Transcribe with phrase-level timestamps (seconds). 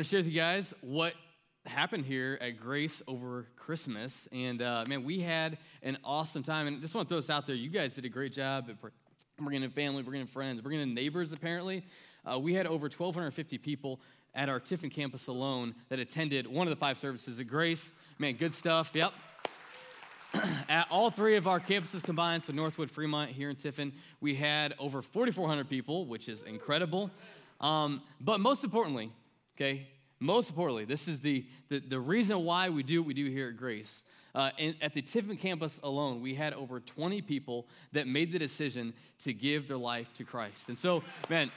[0.00, 1.12] want to share with you guys what
[1.66, 4.26] happened here at Grace over Christmas.
[4.32, 6.66] And uh, man, we had an awesome time.
[6.66, 7.54] And just want to throw this out there.
[7.54, 8.76] You guys did a great job at
[9.38, 11.84] bringing in family, bringing in friends, bringing in neighbors, apparently.
[12.24, 14.00] Uh, we had over 1,250 people
[14.34, 17.94] at our Tiffin campus alone that attended one of the five services at Grace.
[18.18, 18.92] Man, good stuff.
[18.94, 19.12] Yep.
[20.70, 23.92] at all three of our campuses combined, so Northwood, Fremont, here in Tiffin,
[24.22, 27.10] we had over 4,400 people, which is incredible.
[27.60, 29.12] Um, but most importantly,
[29.60, 29.86] okay,
[30.20, 33.48] most importantly, this is the, the, the reason why we do what we do here
[33.48, 34.02] at Grace.
[34.34, 38.38] Uh, in, at the Tiffin campus alone, we had over 20 people that made the
[38.38, 38.94] decision
[39.24, 40.68] to give their life to Christ.
[40.68, 41.50] And so, man,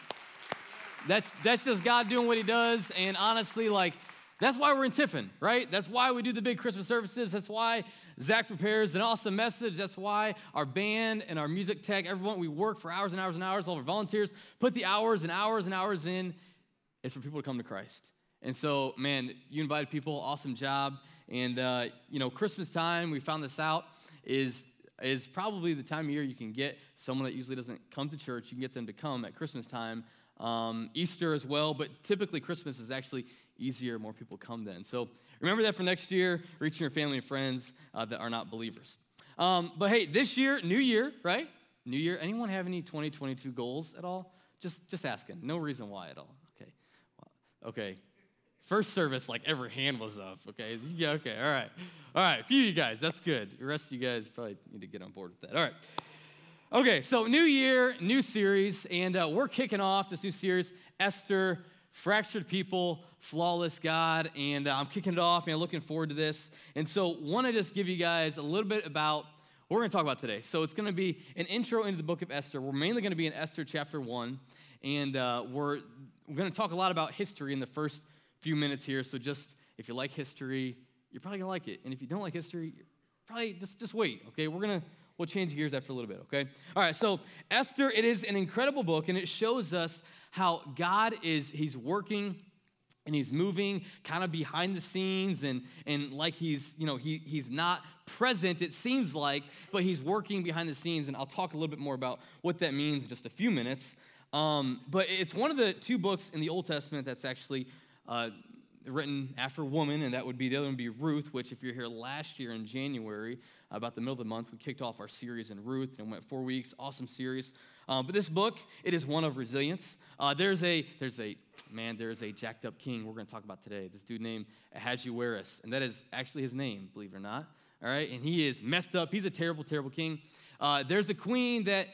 [1.07, 2.91] that's, that's just God doing what He does.
[2.97, 3.93] And honestly, like,
[4.39, 5.69] that's why we're in Tiffin, right?
[5.69, 7.31] That's why we do the big Christmas services.
[7.31, 7.83] That's why
[8.19, 9.77] Zach prepares an awesome message.
[9.77, 13.35] That's why our band and our music tech, everyone, we work for hours and hours
[13.35, 13.67] and hours.
[13.67, 16.33] All our volunteers put the hours and hours and hours in.
[17.03, 18.07] It's for people to come to Christ.
[18.41, 20.95] And so, man, you invited people, awesome job.
[21.29, 23.85] And, uh, you know, Christmas time, we found this out,
[24.23, 24.65] is,
[25.01, 28.17] is probably the time of year you can get someone that usually doesn't come to
[28.17, 30.03] church, you can get them to come at Christmas time.
[30.39, 33.25] Um, Easter as well, but typically Christmas is actually
[33.57, 34.83] easier, more people come then.
[34.83, 35.09] So
[35.39, 38.97] remember that for next year, reaching your family and friends uh, that are not believers.
[39.37, 41.47] Um, but hey, this year, new year, right?
[41.85, 42.17] New year.
[42.19, 44.33] Anyone have any 2022 goals at all?
[44.59, 45.39] Just, just asking.
[45.41, 46.35] No reason why at all.
[47.65, 47.97] Okay.
[48.63, 50.39] First service, like every hand was up.
[50.49, 50.77] Okay.
[50.95, 51.11] Yeah.
[51.11, 51.37] Okay.
[51.37, 51.69] All right.
[52.15, 52.39] All right.
[52.39, 52.99] A few of you guys.
[52.99, 53.49] That's good.
[53.59, 55.57] The rest of you guys probably need to get on board with that.
[55.57, 55.73] All right.
[56.71, 57.01] Okay.
[57.01, 61.59] So new year, new series, and uh, we're kicking off this new series, Esther
[61.93, 66.15] fractured people, flawless God, and uh, I'm kicking it off and I'm looking forward to
[66.15, 66.49] this.
[66.75, 69.25] And so, want to just give you guys a little bit about
[69.67, 70.41] what we're going to talk about today.
[70.41, 72.59] So, it's going to be an intro into the book of Esther.
[72.59, 74.39] We're mainly going to be in Esther chapter one,
[74.83, 75.81] and uh, we're
[76.27, 78.03] we're going to talk a lot about history in the first
[78.41, 79.03] few minutes here.
[79.03, 80.77] So, just if you like history,
[81.11, 82.73] you're probably going to like it, and if you don't like history,
[83.25, 84.21] probably just just wait.
[84.29, 84.81] Okay, we're gonna
[85.17, 86.19] we'll change gears after a little bit.
[86.21, 86.95] Okay, all right.
[86.95, 87.19] So,
[87.51, 90.01] Esther, it is an incredible book, and it shows us
[90.31, 92.37] how God is, He's working
[93.05, 97.21] and he's moving kind of behind the scenes and, and like he's you know he,
[97.25, 101.53] he's not present it seems like but he's working behind the scenes and i'll talk
[101.53, 103.95] a little bit more about what that means in just a few minutes
[104.33, 107.67] um, but it's one of the two books in the old testament that's actually
[108.07, 108.29] uh,
[108.85, 111.53] written after a woman and that would be the other one would be ruth which
[111.53, 113.39] if you're here last year in january
[113.71, 116.21] about the middle of the month we kicked off our series in ruth and went
[116.25, 117.53] four weeks awesome series
[117.87, 119.97] um, but this book, it is one of resilience.
[120.19, 121.35] Uh, there's a, there's a,
[121.69, 123.89] man, there's a jacked up king we're going to talk about today.
[123.91, 127.47] This dude named Ahasuerus, and that is actually his name, believe it or not.
[127.83, 129.11] All right, and he is messed up.
[129.11, 130.21] He's a terrible, terrible king.
[130.59, 131.89] Uh, there's a queen that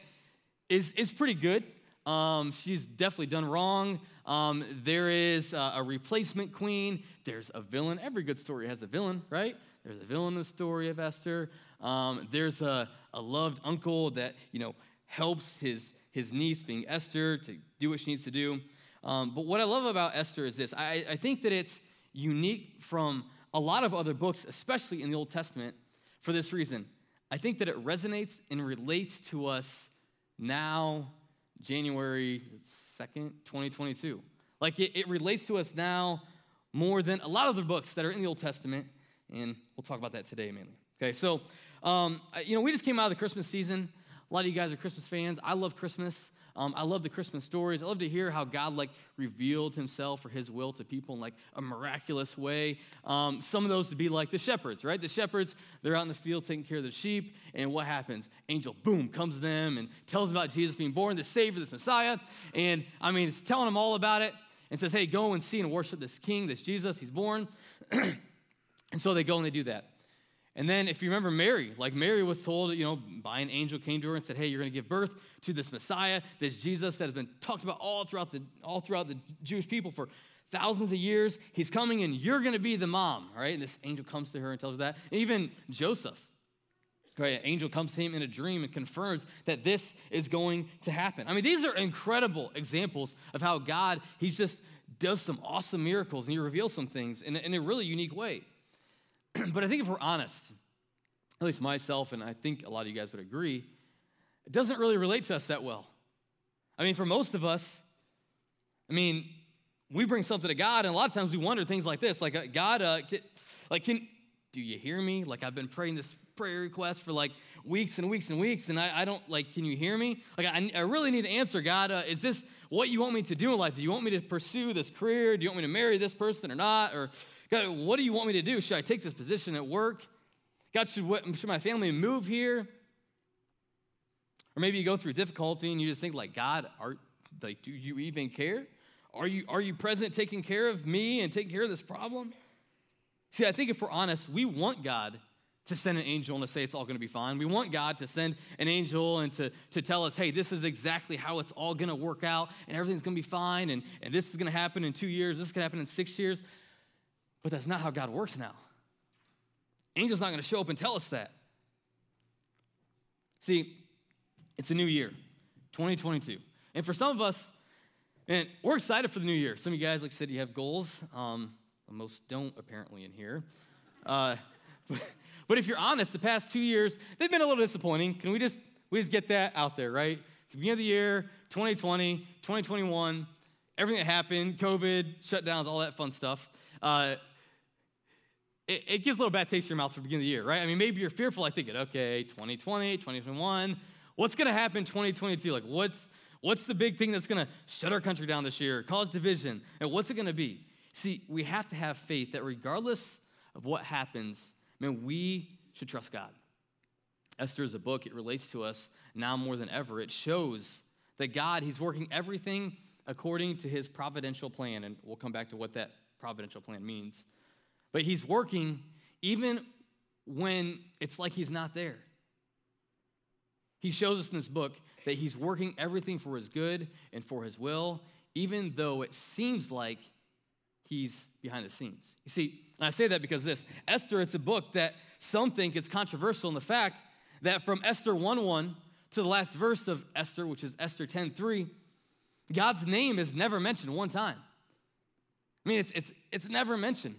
[0.68, 1.64] is is pretty good.
[2.10, 4.00] Um, she's definitely done wrong.
[4.26, 7.04] Um, there is a, a replacement queen.
[7.24, 8.00] There's a villain.
[8.02, 9.56] Every good story has a villain, right?
[9.84, 11.50] There's a villain in the story of Esther.
[11.80, 14.74] Um, there's a, a loved uncle that you know
[15.06, 18.60] helps his, his niece, being Esther, to do what she needs to do.
[19.04, 21.80] Um, but what I love about Esther is this I, I think that it's
[22.12, 25.76] unique from a lot of other books, especially in the Old Testament,
[26.22, 26.86] for this reason.
[27.30, 29.88] I think that it resonates and relates to us
[30.38, 31.12] now,
[31.60, 34.20] January 2nd, 2022.
[34.60, 36.22] Like it, it relates to us now
[36.72, 38.86] more than a lot of the books that are in the Old Testament,
[39.32, 40.78] and we'll talk about that today mainly.
[41.00, 41.40] Okay, so,
[41.82, 43.88] um, you know, we just came out of the Christmas season.
[44.30, 45.38] A lot of you guys are Christmas fans.
[45.42, 46.30] I love Christmas.
[46.56, 47.82] Um, I love the Christmas stories.
[47.82, 51.20] I love to hear how God like revealed Himself or His will to people in
[51.20, 52.78] like a miraculous way.
[53.04, 55.00] Um, some of those to be like the shepherds, right?
[55.00, 58.28] The shepherds they're out in the field taking care of the sheep, and what happens?
[58.48, 61.72] Angel, boom, comes to them and tells them about Jesus being born, the Savior, this
[61.72, 62.18] Messiah,
[62.54, 64.34] and I mean, it's telling them all about it,
[64.70, 66.98] and says, "Hey, go and see and worship this King, this Jesus.
[66.98, 67.48] He's born."
[67.92, 68.16] and
[68.98, 69.86] so they go and they do that.
[70.56, 73.78] And then, if you remember Mary, like Mary was told, you know, by an angel
[73.78, 75.12] came to her and said, "Hey, you're going to give birth
[75.42, 79.06] to this Messiah, this Jesus that has been talked about all throughout the all throughout
[79.06, 80.08] the Jewish people for
[80.50, 81.38] thousands of years.
[81.52, 83.54] He's coming, and you're going to be the mom." Right?
[83.54, 84.96] And this angel comes to her and tells her that.
[85.12, 86.20] And even Joseph,
[87.16, 87.38] right?
[87.38, 90.90] An angel comes to him in a dream and confirms that this is going to
[90.90, 91.28] happen.
[91.28, 94.58] I mean, these are incredible examples of how God He just
[94.98, 98.42] does some awesome miracles and He reveals some things in, in a really unique way.
[99.52, 100.50] but I think if we're honest,
[101.40, 103.64] at least myself, and I think a lot of you guys would agree,
[104.46, 105.86] it doesn't really relate to us that well.
[106.78, 107.80] I mean, for most of us,
[108.88, 109.24] I mean,
[109.92, 112.20] we bring something to God, and a lot of times we wonder things like this,
[112.20, 113.20] like, uh, God, uh, can,
[113.70, 114.06] like, can
[114.52, 115.24] do you hear me?
[115.24, 117.32] Like, I've been praying this prayer request for like
[117.64, 120.22] weeks and weeks and weeks, and I, I don't like, can you hear me?
[120.36, 121.90] Like, I, I really need to answer, God.
[121.90, 123.74] Uh, is this what you want me to do in life.
[123.74, 125.36] Do you want me to pursue this career?
[125.36, 126.94] Do you want me to marry this person or not?
[126.94, 127.10] Or,
[127.50, 128.60] God, what do you want me to do?
[128.60, 130.06] Should I take this position at work?
[130.72, 132.68] God, should, what, should my family move here?
[134.56, 136.96] Or maybe you go through difficulty and you just think, like, God, are,
[137.42, 138.66] like, do you even care?
[139.12, 142.32] Are you, are you present taking care of me and taking care of this problem?
[143.32, 145.18] See, I think if we're honest, we want God
[145.66, 147.38] to send an angel and to say it's all going to be fine.
[147.38, 150.64] We want God to send an angel and to, to tell us, hey, this is
[150.64, 153.82] exactly how it's all going to work out and everything's going to be fine and,
[154.02, 155.86] and this is going to happen in two years, this is going to happen in
[155.86, 156.42] six years.
[157.42, 158.52] But that's not how God works now.
[159.96, 161.32] Angel's not going to show up and tell us that.
[163.40, 163.76] See,
[164.58, 165.10] it's a new year,
[165.72, 166.38] 2022.
[166.74, 167.50] And for some of us,
[168.28, 169.56] and we're excited for the new year.
[169.56, 171.00] Some of you guys, like I said, you have goals.
[171.14, 171.54] Um,
[171.90, 173.42] most don't, apparently, in here.
[174.06, 174.36] Uh,
[174.88, 175.00] but,
[175.48, 178.14] but if you're honest, the past two years, they've been a little disappointing.
[178.14, 178.60] Can we just,
[178.90, 180.18] we just get that out there, right?
[180.44, 183.26] It's the beginning of the year, 2020, 2021,
[183.76, 186.48] everything that happened, COVID, shutdowns, all that fun stuff.
[186.80, 187.16] Uh,
[188.70, 190.30] it, it, gives a little bad taste in your mouth for the beginning of the
[190.30, 190.62] year, right?
[190.62, 193.76] I mean, maybe you're fearful, like thinking, okay, 2020, 2021,
[194.14, 195.52] what's gonna happen 2022?
[195.52, 196.08] Like, what's,
[196.40, 199.90] what's the big thing that's gonna shut our country down this year, cause division, and
[199.90, 200.60] what's it gonna be?
[200.92, 203.18] See, we have to have faith that regardless
[203.56, 206.30] of what happens, man, we should trust God.
[207.40, 210.00] Esther is a book, it relates to us now more than ever.
[210.00, 210.80] It shows
[211.18, 212.76] that God, He's working everything
[213.08, 215.90] according to His providential plan, and we'll come back to what that
[216.20, 217.24] providential plan means.
[217.92, 218.80] But He's working
[219.22, 219.60] even
[220.26, 221.98] when it's like He's not there.
[223.80, 224.72] He shows us in this book
[225.04, 228.02] that He's working everything for His good and for His will,
[228.34, 229.98] even though it seems like
[230.90, 232.16] he's behind the scenes.
[232.26, 235.88] You see, I say that because this Esther, it's a book that some think it's
[235.88, 237.00] controversial in the fact
[237.42, 238.76] that from Esther 1 1
[239.12, 241.66] to the last verse of Esther, which is Esther 10 3,
[242.52, 244.36] God's name is never mentioned one time.
[245.64, 247.14] I mean, it's, it's, it's never mentioned.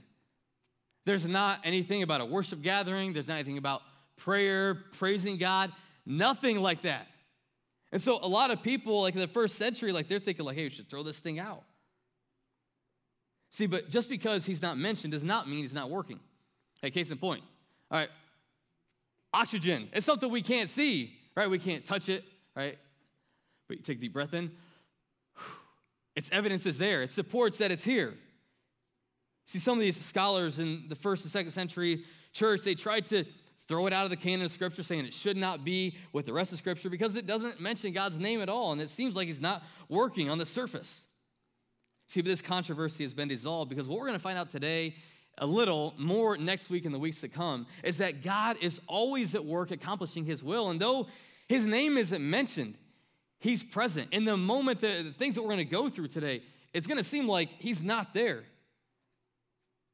[1.06, 3.82] There's not anything about a worship gathering, there's not anything about
[4.18, 5.72] prayer, praising God,
[6.06, 7.08] nothing like that.
[7.92, 10.56] And so a lot of people, like in the first century, like they're thinking, like,
[10.56, 11.64] hey, we should throw this thing out.
[13.52, 16.20] See, but just because he's not mentioned does not mean he's not working.
[16.82, 17.44] Hey, case in point.
[17.90, 18.10] All right,
[19.34, 19.90] oxygen.
[19.92, 21.50] It's something we can't see, right?
[21.50, 22.24] We can't touch it,
[22.56, 22.78] right?
[23.68, 24.52] But you take a deep breath in.
[26.16, 27.04] Its evidence is there.
[27.04, 28.14] It supports that it's here.
[29.46, 33.26] See, some of these scholars in the first and second century church, they tried to
[33.68, 36.34] throw it out of the canon of Scripture, saying it should not be with the
[36.34, 39.28] rest of Scripture because it doesn't mention God's name at all, and it seems like
[39.28, 41.06] He's not working on the surface.
[42.08, 44.96] See, but this controversy has been dissolved because what we're going to find out today,
[45.38, 49.34] a little more next week and the weeks to come, is that God is always
[49.36, 50.70] at work accomplishing His will.
[50.70, 51.08] And though
[51.48, 52.76] His name isn't mentioned,
[53.40, 54.10] He's present.
[54.12, 56.44] In the moment, the, the things that we're going to go through today,
[56.74, 58.44] it's going to seem like He's not there,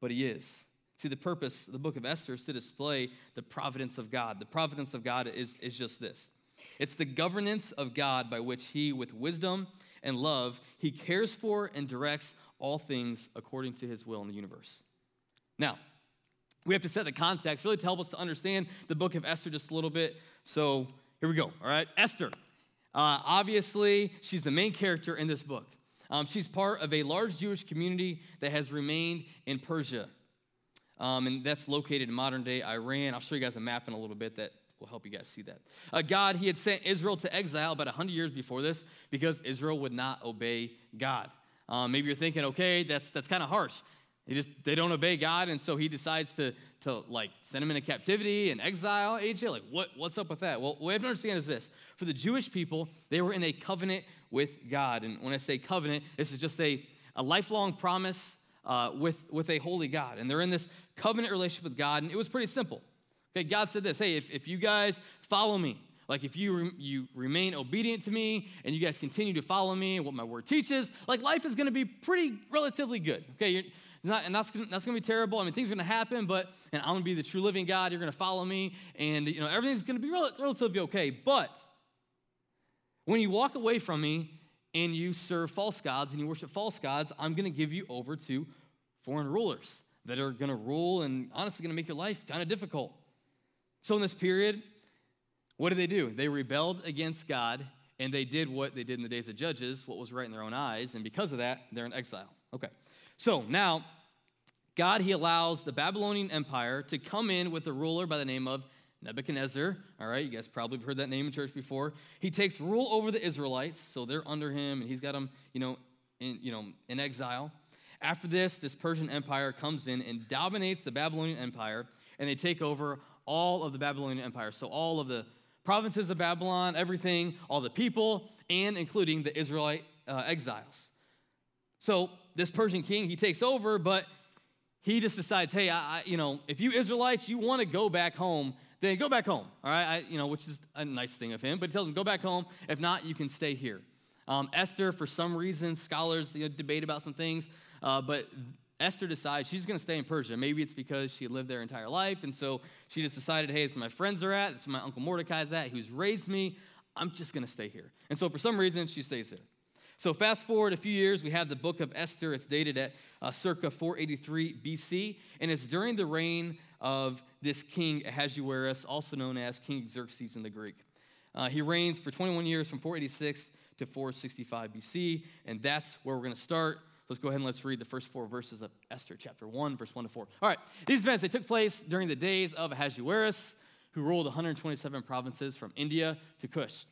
[0.00, 0.64] but He is.
[0.96, 4.40] See, the purpose of the book of Esther is to display the providence of God.
[4.40, 6.30] The providence of God is, is just this
[6.78, 9.68] it's the governance of God by which He, with wisdom
[10.02, 14.34] and love, he cares for and directs all things according to his will in the
[14.34, 14.82] universe.
[15.58, 15.78] Now,
[16.64, 19.24] we have to set the context really to help us to understand the book of
[19.24, 20.16] Esther just a little bit.
[20.44, 20.88] So
[21.20, 21.88] here we go, all right?
[21.96, 22.30] Esther.
[22.94, 25.66] Uh, obviously, she's the main character in this book.
[26.10, 30.08] Um, she's part of a large Jewish community that has remained in Persia.
[30.98, 33.14] Um, and that's located in modern day Iran.
[33.14, 34.50] I'll show you guys a map in a little bit that
[34.80, 35.60] will help you guys see that.
[35.92, 39.78] Uh, God, he had sent Israel to exile about 100 years before this because Israel
[39.80, 41.30] would not obey God.
[41.68, 43.74] Um, maybe you're thinking, okay, that's, that's kind of harsh.
[44.28, 47.70] They just they don't obey God, and so he decides to, to like send them
[47.70, 49.18] into captivity and exile.
[49.18, 50.60] AJ, like what, what's up with that?
[50.60, 53.42] Well, what we have to understand is this: for the Jewish people, they were in
[53.42, 56.84] a covenant with God, and when I say covenant, this is just a,
[57.16, 61.64] a lifelong promise uh, with with a holy God, and they're in this covenant relationship
[61.64, 62.82] with God, and it was pretty simple.
[63.36, 66.70] Okay, God said this hey, if, if you guys follow me, like if you, re-
[66.78, 70.24] you remain obedient to me and you guys continue to follow me and what my
[70.24, 73.24] word teaches, like life is gonna be pretty relatively good.
[73.36, 73.62] Okay, You're,
[74.04, 75.38] not, and that's that's gonna be terrible.
[75.38, 77.92] I mean, things are gonna happen, but and I'm gonna be the true living God.
[77.92, 81.10] You're gonna follow me, and you know everything's gonna be rel- relatively okay.
[81.10, 81.58] But
[83.08, 84.30] when you walk away from me
[84.74, 88.16] and you serve false gods and you worship false gods, I'm gonna give you over
[88.16, 88.46] to
[89.02, 92.92] foreign rulers that are gonna rule and honestly gonna make your life kind of difficult.
[93.80, 94.62] So, in this period,
[95.56, 96.10] what did they do?
[96.10, 97.66] They rebelled against God
[97.98, 100.30] and they did what they did in the days of Judges, what was right in
[100.30, 102.28] their own eyes, and because of that, they're in exile.
[102.52, 102.68] Okay.
[103.16, 103.86] So now,
[104.76, 108.46] God, He allows the Babylonian Empire to come in with a ruler by the name
[108.46, 108.64] of
[109.02, 111.94] Nebuchadnezzar, all right, you guys probably have heard that name in church before.
[112.18, 115.60] He takes rule over the Israelites, so they're under him, and he's got them, you
[115.60, 115.78] know,
[116.18, 117.52] in, you know, in exile.
[118.02, 121.86] After this, this Persian Empire comes in and dominates the Babylonian Empire,
[122.18, 124.50] and they take over all of the Babylonian Empire.
[124.50, 125.26] So all of the
[125.64, 130.90] provinces of Babylon, everything, all the people, and including the Israelite uh, exiles.
[131.78, 134.06] So this Persian king, he takes over, but
[134.80, 137.88] he just decides, hey, I, I, you know, if you Israelites, you want to go
[137.88, 139.84] back home, then go back home, all right?
[139.84, 141.58] I, you know, which is a nice thing of him.
[141.58, 142.46] But he tells them, go back home.
[142.68, 143.80] If not, you can stay here.
[144.28, 147.48] Um, Esther, for some reason, scholars you know, debate about some things,
[147.82, 148.28] uh, but
[148.78, 150.36] Esther decides she's going to stay in Persia.
[150.36, 153.74] Maybe it's because she lived there entire life, and so she just decided, hey, it's
[153.74, 156.58] where my friends are at, it's where my uncle Mordecai's at, who's raised me.
[156.94, 157.90] I'm just going to stay here.
[158.10, 159.38] And so for some reason, she stays there.
[159.96, 162.32] So fast forward a few years, we have the book of Esther.
[162.32, 168.02] It's dated at uh, circa 483 BC, and it's during the reign of this king
[168.06, 170.76] Ahasuerus, also known as King Xerxes in the Greek.
[171.34, 176.22] Uh, he reigns for 21 years from 486 to 465 BC, and that's where we're
[176.22, 176.78] going to start.
[177.08, 179.94] Let's go ahead and let's read the first four verses of Esther, chapter 1, verse
[179.94, 180.28] 1 to 4.
[180.42, 183.54] All right, these events, they took place during the days of Ahasuerus,
[183.92, 186.84] who ruled 127 provinces from India to Kush.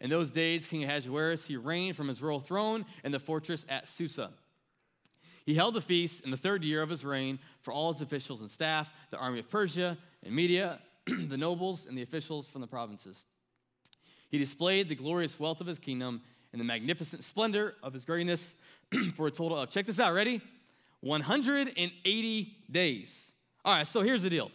[0.00, 3.88] In those days, King Ahasuerus, he reigned from his royal throne in the fortress at
[3.88, 4.30] Susa.
[5.48, 8.42] He held a feast in the third year of his reign for all his officials
[8.42, 12.66] and staff, the army of Persia and Media, the nobles, and the officials from the
[12.66, 13.24] provinces.
[14.28, 16.20] He displayed the glorious wealth of his kingdom
[16.52, 18.56] and the magnificent splendor of his greatness
[19.14, 20.42] for a total of, check this out, ready?
[21.00, 23.32] 180 days.
[23.64, 24.50] All right, so here's the deal.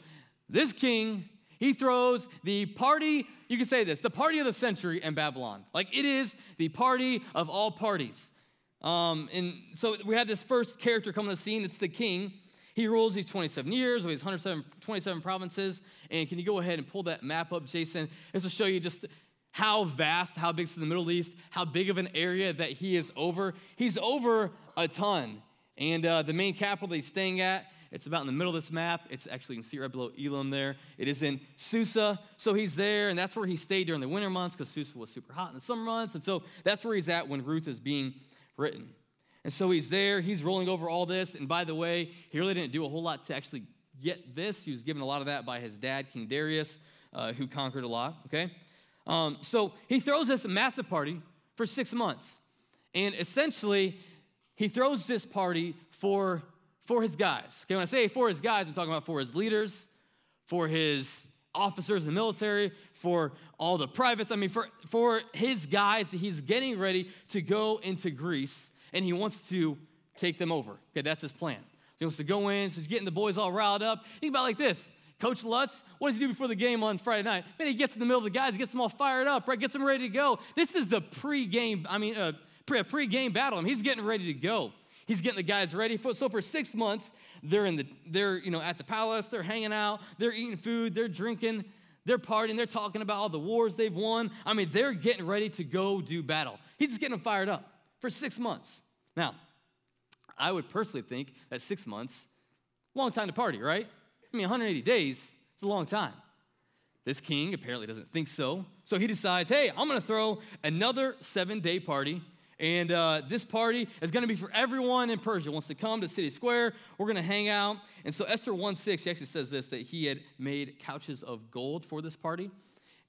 [0.48, 5.02] This king, he throws the party you can say this the party of the century
[5.04, 5.64] in Babylon.
[5.76, 8.30] Like it is the party of all parties.
[8.84, 11.64] Um, and so we have this first character come on the scene.
[11.64, 12.34] It's the king.
[12.76, 15.82] He rules these 27 years with these 127 provinces.
[16.10, 18.10] And can you go ahead and pull that map up, Jason?
[18.34, 19.06] This will show you just
[19.52, 22.98] how vast, how big is the Middle East, how big of an area that he
[22.98, 23.54] is over.
[23.76, 25.44] He's over a ton.
[25.78, 28.56] And uh, the main capital that he's staying at it's about in the middle of
[28.56, 29.02] this map.
[29.12, 30.78] It's actually, you can see right below Elam there.
[30.98, 32.20] It is in Susa.
[32.38, 35.12] So he's there, and that's where he stayed during the winter months because Susa was
[35.12, 36.16] super hot in the summer months.
[36.16, 38.16] And so that's where he's at when Ruth is being
[38.58, 38.90] written.
[39.44, 41.36] And so he's there, he's rolling over all this.
[41.36, 43.64] And by the way, he really didn't do a whole lot to actually
[44.02, 44.64] get this.
[44.64, 46.80] He was given a lot of that by his dad, King Darius,
[47.14, 48.52] uh, who conquered a lot, okay?
[49.06, 51.22] Um, so he throws this massive party
[51.56, 52.38] for six months.
[52.96, 54.00] And essentially,
[54.56, 56.44] he throws this party for
[56.86, 57.64] for his guys.
[57.66, 59.88] Okay, when I say for his guys, I'm talking about for his leaders,
[60.48, 64.32] for his officers in the military, for all the privates.
[64.32, 69.14] I mean, for, for his guys, he's getting ready to go into Greece and he
[69.14, 69.78] wants to
[70.16, 70.72] take them over.
[70.92, 71.58] Okay, that's his plan.
[71.60, 74.06] So he wants to go in, so he's getting the boys all riled up.
[74.20, 74.92] Think about like this.
[75.20, 77.46] Coach Lutz, what does he do before the game on Friday night?
[77.58, 79.60] Man, he gets in the middle of the guys, gets them all fired up, right?
[79.60, 80.40] Gets them ready to go.
[80.56, 82.34] This is a pre-game, I mean, a
[82.66, 83.58] pre-game battle.
[83.58, 84.74] I mean, he's getting ready to go.
[85.06, 88.52] He's getting the guys ready for so for six months, they're in the they're you
[88.52, 91.66] know at the palace, they're hanging out, they're eating food, they're drinking,
[92.06, 94.32] they're partying, they're talking about all the wars they've won.
[94.46, 96.60] I mean, they're getting ready to go do battle.
[96.78, 97.70] He's just getting them fired up
[98.00, 98.82] for six months.
[99.16, 99.36] Now,
[100.38, 102.26] I would personally think that six months,
[102.96, 103.88] long time to party, right?
[104.34, 106.14] I mean, 180 days, it's a long time.
[107.06, 108.66] This king apparently doesn't think so.
[108.86, 112.22] So he decides, hey, I'm gonna throw another seven day party
[112.60, 116.02] and uh, this party is going to be for everyone in Persia wants to come
[116.02, 116.74] to City Square.
[116.98, 117.78] We're going to hang out.
[118.06, 121.52] And so Esther 1 6, he actually says this that he had made couches of
[121.52, 122.52] gold for this party.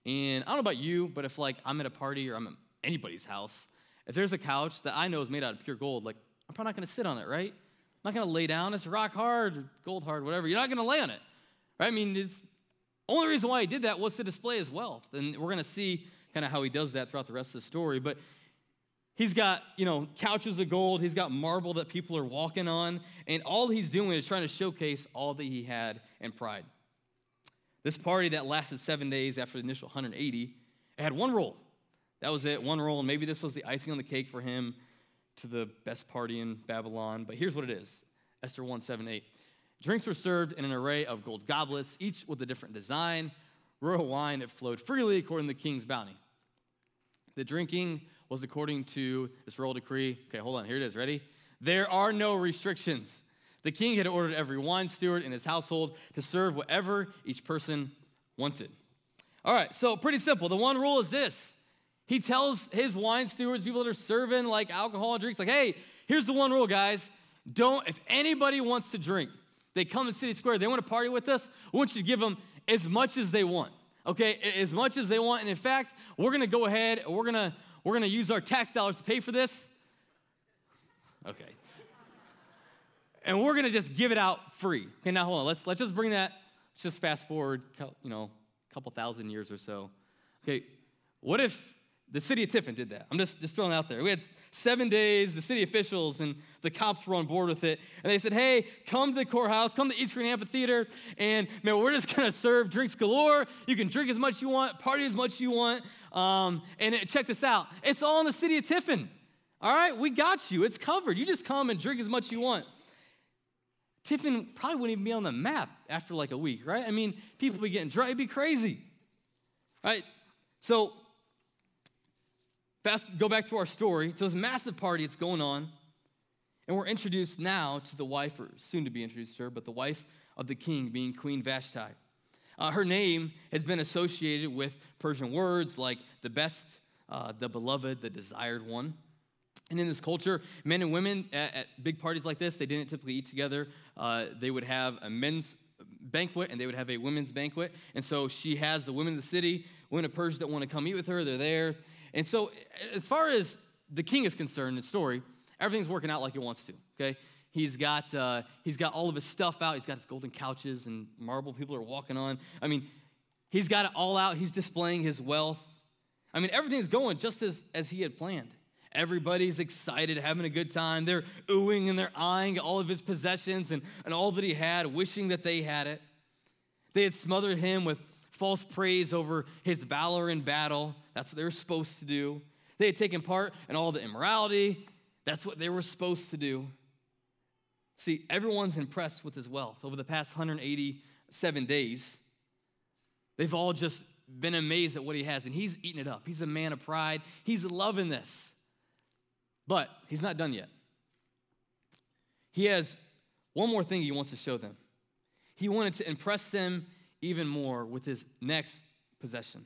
[0.07, 2.47] And I don't know about you, but if like I'm at a party or I'm
[2.47, 3.67] at anybody's house,
[4.07, 6.17] if there's a couch that I know is made out of pure gold, like
[6.49, 7.53] I'm probably not going to sit on it, right?
[7.53, 8.75] I'm not going to lay down.
[8.75, 10.47] It's rock hard, gold hard, whatever.
[10.47, 11.21] You're not going to lay on it,
[11.81, 11.87] right?
[11.87, 12.43] I mean, it's
[13.09, 15.07] only reason why he did that was to display his wealth.
[15.13, 17.61] And we're going to see kind of how he does that throughout the rest of
[17.61, 17.99] the story.
[17.99, 18.19] But
[19.17, 21.01] He's got, you know, couches of gold.
[21.01, 23.01] He's got marble that people are walking on.
[23.29, 26.65] And all he's doing is trying to showcase all that he had and pride.
[27.85, 30.55] This party that lasted seven days after the initial 180,
[30.99, 31.57] it had one rule.
[32.21, 33.01] That was it, one rule.
[33.01, 34.75] And maybe this was the icing on the cake for him
[35.37, 37.25] to the best party in Babylon.
[37.25, 38.03] But here's what it is
[38.43, 39.23] Esther 1 7 8.
[39.83, 43.31] Drinks were served in an array of gold goblets, each with a different design.
[43.81, 46.17] Royal wine, it flowed freely according to the king's bounty.
[47.35, 48.01] The drinking
[48.35, 50.19] was according to this royal decree.
[50.29, 50.97] Okay, hold on, here it is.
[50.97, 51.23] Ready?
[51.61, 53.23] There are no restrictions.
[53.63, 57.93] The king had ordered every wine steward in his household to serve whatever each person
[58.37, 58.73] wanted.
[59.45, 60.49] All right, so pretty simple.
[60.49, 61.55] The one rule is this
[62.07, 65.77] he tells his wine stewards, people that are serving like alcohol and drinks, like, hey,
[66.09, 67.11] here's the one rule, guys.
[67.51, 69.31] Don't, if anybody wants to drink,
[69.75, 72.07] they come to City Square, they want to party with us, I want you to
[72.07, 72.37] give them
[72.67, 73.71] as much as they want.
[74.07, 75.43] Okay, as much as they want.
[75.43, 78.97] And in fact, we're gonna go ahead, we're gonna we're gonna use our tax dollars
[78.97, 79.69] to pay for this.
[81.27, 81.55] Okay.
[83.25, 84.89] and we're gonna just give it out free.
[85.01, 85.47] Okay, now hold on.
[85.47, 86.33] Let's let's just bring that,
[86.73, 87.63] let's just fast forward,
[88.03, 88.31] you know,
[88.71, 89.91] a couple thousand years or so.
[90.43, 90.65] Okay,
[91.21, 91.63] what if
[92.11, 93.07] the city of Tiffin did that?
[93.11, 94.03] I'm just, just throwing out there.
[94.03, 97.81] We had seven days, the city officials and the cops were on board with it.
[98.05, 100.87] And they said, hey, come to the courthouse, come to East Green Amphitheater,
[101.19, 103.47] and man, we're just gonna serve drinks galore.
[103.67, 105.83] You can drink as much you want, party as much you want.
[106.15, 109.11] Um, and it, check this out it's all in the city of Tiffin.
[109.61, 110.65] All right, we got you.
[110.65, 111.17] It's covered.
[111.17, 112.67] You just come and drink as much as you want.
[114.05, 116.85] Tiffin probably wouldn't even be on the map after like a week, right?
[116.87, 118.79] I mean, people be getting dry, it'd be crazy.
[119.83, 120.05] Right?
[120.61, 120.93] So
[122.83, 124.13] fast go back to our story.
[124.17, 125.69] So this massive party, it's going on.
[126.69, 129.65] And we're introduced now to the wife, or soon to be introduced to her, but
[129.65, 130.05] the wife
[130.37, 131.81] of the king being Queen Vashti.
[132.59, 138.01] Uh, her name has been associated with Persian words like the best, uh, the beloved,
[138.01, 138.95] the desired one.
[139.71, 142.89] And in this culture, men and women at, at big parties like this, they didn't
[142.89, 143.69] typically eat together.
[143.97, 145.55] Uh, they would have a men's
[146.01, 147.75] banquet and they would have a women's banquet.
[147.95, 150.69] And so she has the women of the city, women of Persia that want to
[150.69, 151.25] come eat with her.
[151.25, 151.77] They're there.
[152.13, 152.53] And so,
[152.95, 153.59] as far as
[153.91, 155.23] the king is concerned, in the story,
[155.61, 156.73] everything's working out like he wants to.
[157.01, 157.19] Okay,
[157.55, 159.77] he's got uh, he's got all of his stuff out.
[159.77, 162.39] He's got his golden couches and marble people are walking on.
[162.61, 162.87] I mean,
[163.49, 164.37] he's got it all out.
[164.37, 165.63] He's displaying his wealth.
[166.35, 168.51] I mean, everything's going just as as he had planned.
[168.93, 171.05] Everybody's excited, having a good time.
[171.05, 174.87] They're oohing and they're eyeing all of his possessions and, and all that he had,
[174.87, 176.01] wishing that they had it.
[176.93, 177.99] They had smothered him with
[178.31, 180.95] false praise over his valor in battle.
[181.13, 182.41] That's what they were supposed to do.
[182.79, 184.87] They had taken part in all the immorality.
[185.25, 186.69] That's what they were supposed to do.
[187.97, 189.79] See, everyone's impressed with his wealth.
[189.85, 192.17] Over the past 187 days,
[193.37, 194.03] they've all just
[194.41, 196.23] been amazed at what he has, and he's eating it up.
[196.27, 197.23] He's a man of pride.
[197.45, 198.51] He's loving this.
[199.67, 200.69] But he's not done yet.
[202.53, 202.97] He has
[203.53, 204.77] one more thing he wants to show them.
[205.55, 206.87] He wanted to impress them
[207.23, 208.77] even more with his next
[209.21, 209.65] possession.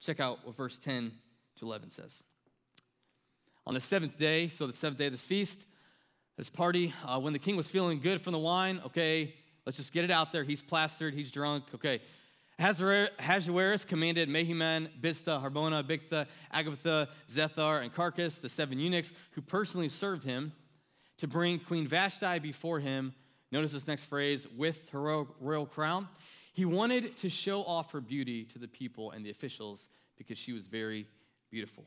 [0.00, 1.12] Check out what verse 10
[1.58, 2.22] to 11 says.
[3.66, 5.60] On the seventh day, so the seventh day of this feast,
[6.36, 9.34] this party, uh, when the king was feeling good from the wine, okay,
[9.66, 10.44] let's just get it out there.
[10.44, 12.00] He's plastered, he's drunk, okay.
[12.58, 19.88] Ahasuerus commanded Mehuman, Biztha, Harbona, Bigtha, Agabtha, Zethar, and Carkas, the seven eunuchs who personally
[19.88, 20.52] served him,
[21.18, 23.14] to bring Queen Vashti before him.
[23.52, 26.08] Notice this next phrase with her royal crown.
[26.52, 30.52] He wanted to show off her beauty to the people and the officials because she
[30.52, 31.06] was very
[31.50, 31.84] beautiful.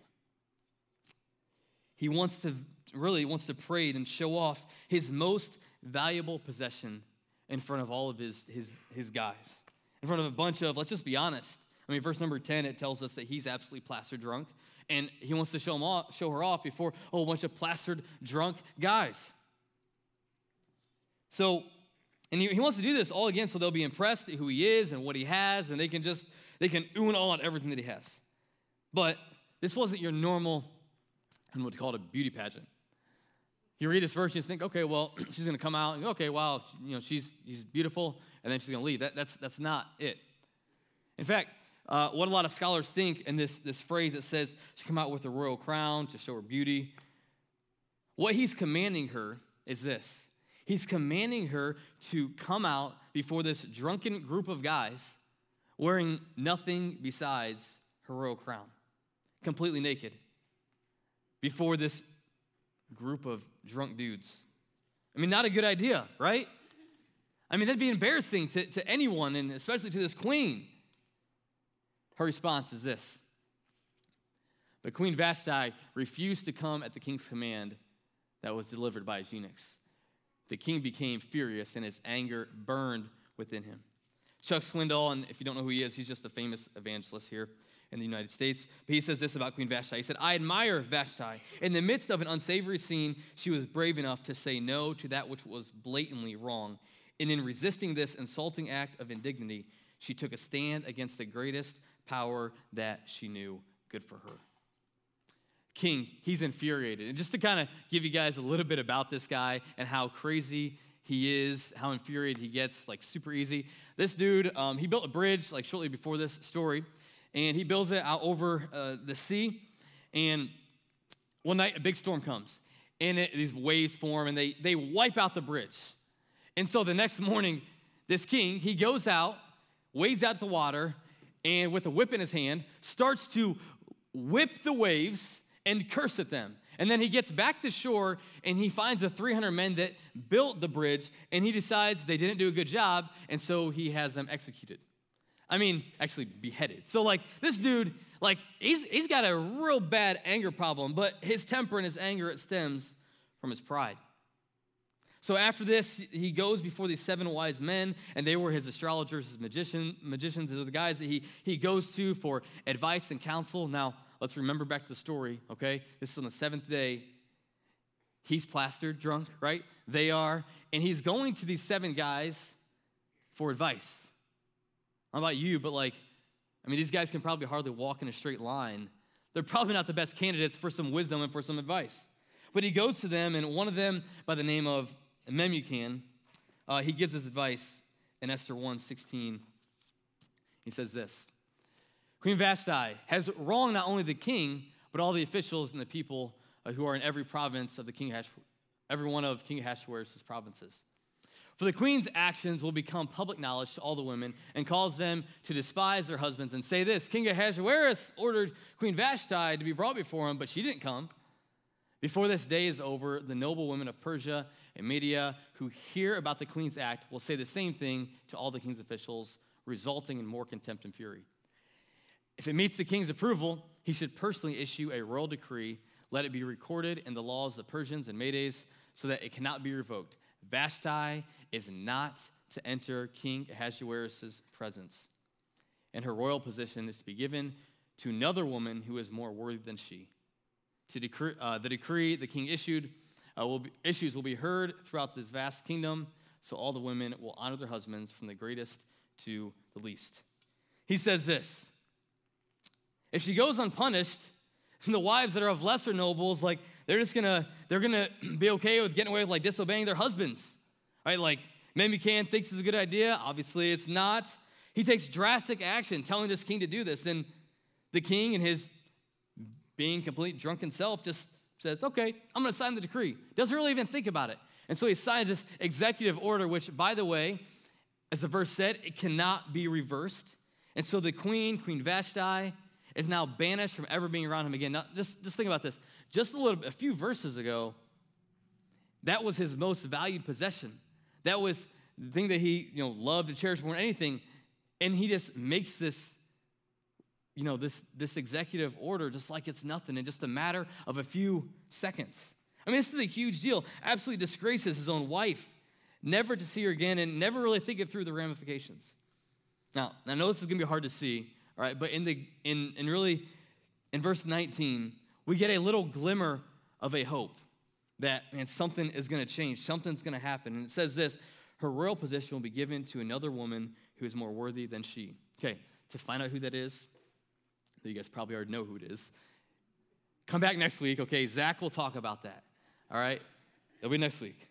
[1.96, 2.56] He wants to
[2.94, 7.04] really wants to parade and show off his most valuable possession
[7.50, 9.56] in front of all of his, his, his guys
[10.02, 11.60] in front of a bunch of, let's just be honest.
[11.88, 14.48] I mean, verse number 10, it tells us that he's absolutely plastered drunk,
[14.90, 17.56] and he wants to show, him off, show her off before a whole bunch of
[17.56, 19.32] plastered drunk guys.
[21.30, 21.64] So,
[22.32, 24.48] and he, he wants to do this all again so they'll be impressed at who
[24.48, 26.26] he is and what he has, and they can just,
[26.60, 28.14] they can ooh and ah all at everything that he has.
[28.94, 29.18] But
[29.62, 30.66] this wasn't your normal,
[31.50, 32.68] I don't know what to call it, a beauty pageant.
[33.80, 36.04] You read this verse, and you think, okay, well, she's going to come out and
[36.04, 39.02] go, okay, wow, you know, she's, she's beautiful, and then she's going to leave.
[39.02, 40.18] That, that's, that's not it.
[41.18, 41.50] In fact,
[41.90, 44.98] uh, what a lot of scholars think in this, this phrase that says she come
[44.98, 46.94] out with a royal crown to show her beauty,
[48.16, 50.28] what he's commanding her is this.
[50.66, 51.78] He's commanding her
[52.10, 55.08] to come out before this drunken group of guys
[55.78, 57.66] wearing nothing besides
[58.08, 58.66] her royal crown,
[59.44, 60.12] completely naked,
[61.42, 62.02] before this
[62.96, 64.36] group of drunk dudes.
[65.16, 66.48] I mean, not a good idea, right?
[67.50, 70.68] I mean, that'd be embarrassing to, to anyone, and especially to this queen.
[72.16, 73.20] Her response is this.
[74.84, 77.76] But Queen Vashti refused to come at the king's command
[78.42, 79.76] that was delivered by his eunuchs.
[80.50, 83.82] The king became furious, and his anger burned within him.
[84.42, 87.30] Chuck Swindoll, and if you don't know who he is, he's just a famous evangelist
[87.30, 87.50] here
[87.92, 88.68] in the United States.
[88.86, 89.98] But he says this about Queen Vashti.
[89.98, 91.42] He said, I admire Vashti.
[91.62, 95.08] In the midst of an unsavory scene, she was brave enough to say no to
[95.10, 96.78] that which was blatantly wrong.
[97.20, 99.66] And in resisting this insulting act of indignity,
[100.00, 103.62] she took a stand against the greatest power that she knew.
[103.90, 104.38] Good for her.
[105.74, 107.08] King, he's infuriated.
[107.08, 109.88] And just to kind of give you guys a little bit about this guy and
[109.88, 113.68] how crazy he is, how infuriated he gets, like super easy.
[113.96, 116.84] This dude, um, he built a bridge like shortly before this story
[117.34, 119.62] and he builds it out over uh, the sea.
[120.14, 120.50] And
[121.44, 122.60] one night, a big storm comes,
[123.00, 125.78] and it, these waves form, and they, they wipe out the bridge.
[126.56, 127.62] And so the next morning,
[128.08, 129.38] this king, he goes out
[129.98, 130.96] wades out the water
[131.44, 133.56] and with a whip in his hand starts to
[134.14, 136.56] whip the waves and curse at them.
[136.80, 139.94] And then he gets back to shore and he finds the 300 men that
[140.30, 143.92] built the bridge and he decides they didn't do a good job and so he
[143.92, 144.78] has them executed.
[145.50, 146.90] I mean, actually beheaded.
[146.90, 151.46] So like this dude, like he's he's got a real bad anger problem, but his
[151.46, 152.94] temper and his anger it stems
[153.40, 153.98] from his pride.
[155.22, 159.26] So after this, he goes before these seven wise men, and they were his astrologers,
[159.26, 160.50] his magician, magicians.
[160.50, 163.68] These are the guys that he, he goes to for advice and counsel.
[163.68, 165.84] Now, let's remember back to the story, okay?
[166.00, 167.04] This is on the seventh day.
[168.24, 169.64] He's plastered, drunk, right?
[169.86, 170.46] They are.
[170.72, 172.54] And he's going to these seven guys
[173.34, 174.08] for advice.
[175.18, 175.96] Know about you, but like,
[176.64, 178.88] I mean, these guys can probably hardly walk in a straight line.
[179.34, 182.06] They're probably not the best candidates for some wisdom and for some advice.
[182.54, 184.94] But he goes to them, and one of them, by the name of
[185.28, 186.02] Memucan,
[186.68, 187.82] uh, he gives his advice
[188.22, 189.40] in Esther 1 16.
[190.64, 191.26] He says this
[192.22, 196.36] Queen Vashti has wronged not only the king, but all the officials and the people
[196.64, 198.30] uh, who are in every province of the king, Hash-
[198.88, 200.84] every one of King Ahasuerus' provinces.
[201.58, 205.24] For the queen's actions will become public knowledge to all the women and cause them
[205.46, 209.96] to despise their husbands and say this King Ahasuerus ordered Queen Vashti to be brought
[209.96, 211.10] before him, but she didn't come.
[212.00, 216.38] Before this day is over, the noble women of Persia and Media who hear about
[216.38, 220.26] the queen's act will say the same thing to all the king's officials, resulting in
[220.28, 221.24] more contempt and fury.
[222.38, 225.80] If it meets the king's approval, he should personally issue a royal decree.
[226.12, 229.32] Let it be recorded in the laws of the Persians and Medes so that it
[229.32, 230.18] cannot be revoked.
[230.50, 232.20] Vashti is not
[232.54, 235.08] to enter King Ahasuerus' presence,
[235.94, 237.54] and her royal position is to be given
[238.00, 240.08] to another woman who is more worthy than she.
[240.90, 242.90] To decree, uh, the decree the king issued
[243.40, 246.08] uh, will be, issues will be heard throughout this vast kingdom,
[246.42, 248.84] so all the women will honor their husbands from the greatest
[249.26, 250.22] to the least.
[250.88, 251.70] He says this
[253.12, 254.22] If she goes unpunished,
[254.88, 258.82] the wives that are of lesser nobles, like they're just gonna, they're gonna be okay
[258.82, 260.56] with getting away with like disobeying their husbands.
[261.06, 261.20] Right?
[261.20, 261.40] Like
[261.78, 263.20] Memucan thinks it's a good idea.
[263.24, 264.28] Obviously, it's not.
[264.74, 267.06] He takes drastic action telling this king to do this.
[267.06, 267.26] And
[267.94, 268.72] the king, in his
[269.76, 273.18] being complete drunken self, just says, okay, I'm to sign the decree.
[273.36, 274.38] Doesn't really even think about it.
[274.70, 277.40] And so he signs this executive order, which, by the way,
[278.12, 280.36] as the verse said, it cannot be reversed.
[280.76, 282.54] And so the queen, Queen Vashti,
[282.96, 284.74] is now banished from ever being around him again.
[284.74, 285.80] Now, just, just think about this.
[286.12, 287.76] Just a little, a few verses ago,
[289.04, 290.78] that was his most valued possession.
[291.24, 291.66] That was
[291.98, 294.22] the thing that he, you know, loved and cherished more than anything.
[294.80, 296.16] And he just makes this
[297.38, 300.98] you know, this, this executive order just like it's nothing in just a matter of
[300.98, 302.20] a few seconds.
[302.66, 303.64] I mean, this is a huge deal.
[303.84, 305.48] Absolutely disgraces his own wife,
[306.02, 308.96] never to see her again, and never really think it through the ramifications.
[309.76, 312.06] Now, I know this is going to be hard to see, all right, but in
[312.06, 313.28] the in, in really
[313.94, 314.94] in verse 19,
[315.28, 316.42] we get a little glimmer
[316.80, 317.40] of a hope
[318.00, 320.56] that man, something is going to change, something's going to happen.
[320.56, 321.18] And it says this:
[321.58, 325.18] her royal position will be given to another woman who is more worthy than she.
[325.40, 325.60] Okay,
[325.90, 326.88] to find out who that is,
[327.88, 329.12] you guys probably already know who it is.
[330.26, 331.26] Come back next week, okay?
[331.28, 332.44] Zach will talk about that.
[332.92, 333.22] All right?
[333.80, 334.50] It'll be next week.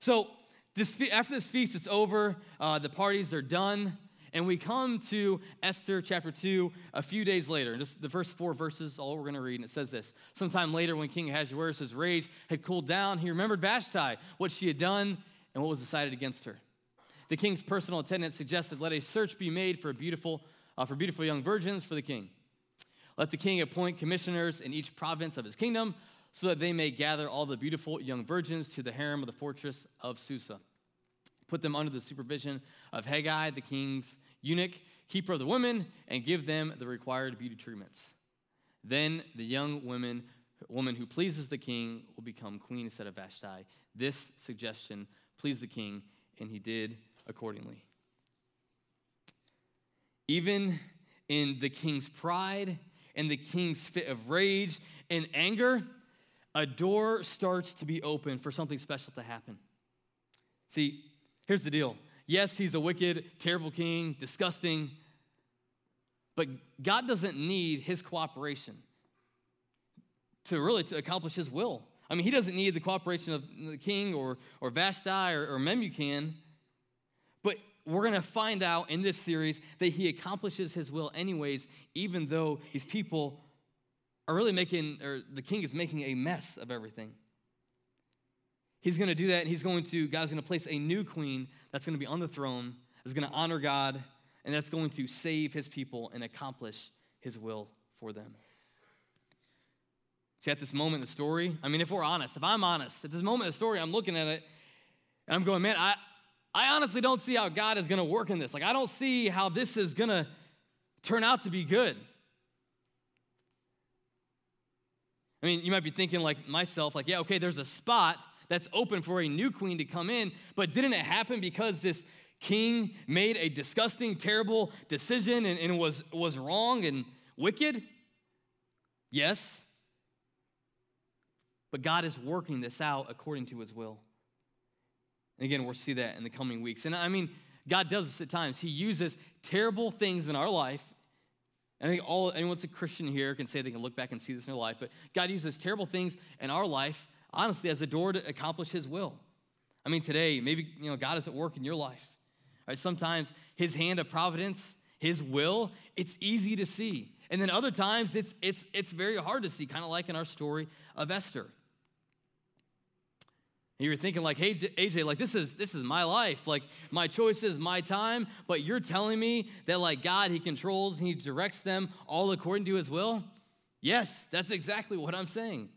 [0.00, 0.28] So,
[0.74, 2.36] this, after this feast, it's over.
[2.58, 3.98] Uh, the parties are done.
[4.32, 7.76] And we come to Esther chapter 2 a few days later.
[7.76, 9.56] Just the first four verses, all we're going to read.
[9.56, 13.60] And it says this Sometime later, when King Ahasuerus' rage had cooled down, he remembered
[13.60, 15.18] Vashti, what she had done,
[15.54, 16.56] and what was decided against her.
[17.28, 20.42] The king's personal attendant suggested, Let a search be made for, beautiful,
[20.78, 22.30] uh, for beautiful young virgins for the king.
[23.16, 25.94] Let the king appoint commissioners in each province of his kingdom
[26.32, 29.32] so that they may gather all the beautiful young virgins to the harem of the
[29.32, 30.60] fortress of Susa.
[31.50, 36.24] Put them under the supervision of Hegai, the king's eunuch, keeper of the women, and
[36.24, 38.14] give them the required beauty treatments.
[38.84, 40.22] Then the young woman,
[40.68, 43.66] woman who pleases the king will become queen instead of Vashti.
[43.96, 45.08] This suggestion
[45.38, 46.02] pleased the king,
[46.38, 47.84] and he did accordingly.
[50.28, 50.78] Even
[51.28, 52.78] in the king's pride
[53.16, 54.78] and the king's fit of rage
[55.10, 55.82] and anger,
[56.54, 59.58] a door starts to be open for something special to happen.
[60.68, 61.02] See,
[61.50, 61.96] here's the deal.
[62.28, 64.88] Yes, he's a wicked, terrible king, disgusting,
[66.36, 66.46] but
[66.80, 68.76] God doesn't need his cooperation
[70.44, 71.82] to really to accomplish his will.
[72.08, 75.58] I mean, he doesn't need the cooperation of the king or, or Vashti or, or
[75.58, 76.34] Memucan,
[77.42, 81.66] but we're going to find out in this series that he accomplishes his will anyways,
[81.96, 83.40] even though these people
[84.28, 87.10] are really making, or the king is making a mess of everything.
[88.80, 91.04] He's going to do that, and he's going to, God's going to place a new
[91.04, 94.02] queen that's going to be on the throne, is going to honor God,
[94.44, 96.90] and that's going to save his people and accomplish
[97.20, 98.34] his will for them.
[100.40, 103.04] See, at this moment in the story, I mean, if we're honest, if I'm honest,
[103.04, 104.42] at this moment in the story, I'm looking at it
[105.28, 105.94] and I'm going, man, I,
[106.54, 108.54] I honestly don't see how God is going to work in this.
[108.54, 110.26] Like, I don't see how this is going to
[111.02, 111.94] turn out to be good.
[115.42, 118.16] I mean, you might be thinking, like myself, like, yeah, okay, there's a spot
[118.50, 122.04] that's open for a new queen to come in, but didn't it happen because this
[122.40, 127.04] king made a disgusting, terrible decision and, and was, was wrong and
[127.36, 127.82] wicked?
[129.10, 129.62] Yes.
[131.70, 133.98] But God is working this out according to his will.
[135.38, 136.84] And again, we'll see that in the coming weeks.
[136.84, 137.30] And I mean,
[137.68, 138.58] God does this at times.
[138.58, 140.82] He uses terrible things in our life.
[141.80, 144.34] I think all anyone a Christian here can say they can look back and see
[144.34, 144.76] this in their life.
[144.80, 148.88] But God uses terrible things in our life, honestly, as a door to accomplish His
[148.88, 149.14] will.
[149.84, 152.10] I mean, today, maybe you know God is at work in your life.
[152.66, 152.78] Right?
[152.78, 157.12] Sometimes His hand of providence, His will, it's easy to see.
[157.30, 160.16] And then other times it's it's it's very hard to see, kind of like in
[160.16, 161.46] our story of Esther.
[163.78, 166.46] And you're thinking like, hey, AJ, like this is this is my life.
[166.46, 171.14] Like my choices, my time, but you're telling me that like God, He controls He
[171.14, 173.24] directs them all according to His will?
[173.80, 175.70] Yes, that's exactly what I'm saying.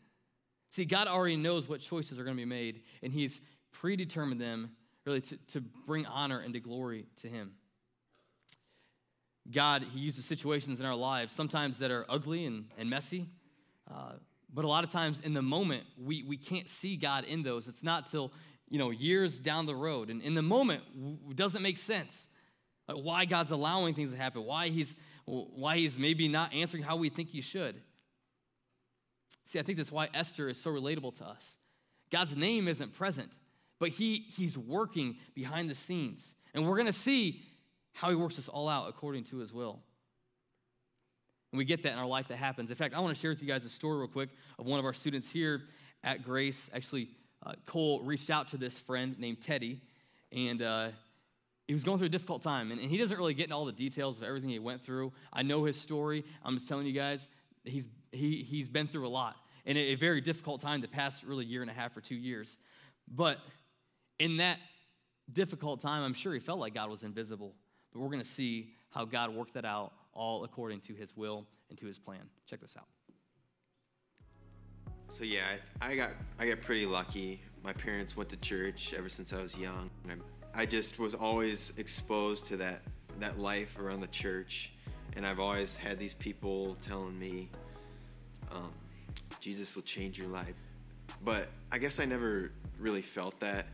[0.73, 3.39] See, God already knows what choices are going to be made, and He's
[3.73, 4.71] predetermined them
[5.05, 7.51] really to, to bring honor and to glory to Him.
[9.51, 13.27] God, He uses situations in our lives, sometimes that are ugly and, and messy.
[13.87, 14.13] Uh,
[14.51, 17.67] but a lot of times in the moment, we, we can't see God in those.
[17.67, 18.33] It's not till,
[18.67, 20.09] you know, years down the road.
[20.09, 20.81] And in the moment,
[21.35, 22.27] doesn't make sense.
[22.87, 26.95] Like why God's allowing things to happen, why he's, why he's maybe not answering how
[26.95, 27.79] we think he should.
[29.45, 31.55] See, I think that's why Esther is so relatable to us.
[32.11, 33.31] God's name isn't present,
[33.79, 36.35] but he, he's working behind the scenes.
[36.53, 37.41] And we're going to see
[37.93, 39.79] how he works this all out according to his will.
[41.51, 42.69] And we get that in our life that happens.
[42.71, 44.79] In fact, I want to share with you guys a story real quick of one
[44.79, 45.61] of our students here
[46.03, 46.69] at Grace.
[46.73, 47.09] Actually,
[47.45, 49.79] uh, Cole reached out to this friend named Teddy,
[50.31, 50.89] and uh,
[51.67, 52.71] he was going through a difficult time.
[52.71, 55.13] And, and, he doesn't really get into all the details of everything he went through.
[55.31, 56.23] I know his story.
[56.43, 57.29] I'm just telling you guys,
[57.63, 59.35] he's, he, he's been through a lot.
[59.65, 62.57] A, a very difficult time the past really year and a half or two years.
[63.07, 63.39] But
[64.19, 64.59] in that
[65.31, 67.53] difficult time, I'm sure he felt like God was invisible.
[67.91, 71.47] But we're going to see how God worked that out all according to his will
[71.69, 72.21] and to his plan.
[72.47, 72.87] Check this out.
[75.09, 75.43] So yeah,
[75.81, 77.41] I, I got I got pretty lucky.
[77.63, 79.89] My parents went to church ever since I was young.
[80.09, 82.81] I, I just was always exposed to that
[83.19, 84.73] that life around the church,
[85.15, 87.49] and I've always had these people telling me,
[88.51, 88.71] um,
[89.39, 90.55] "Jesus will change your life."
[91.23, 93.65] But I guess I never really felt that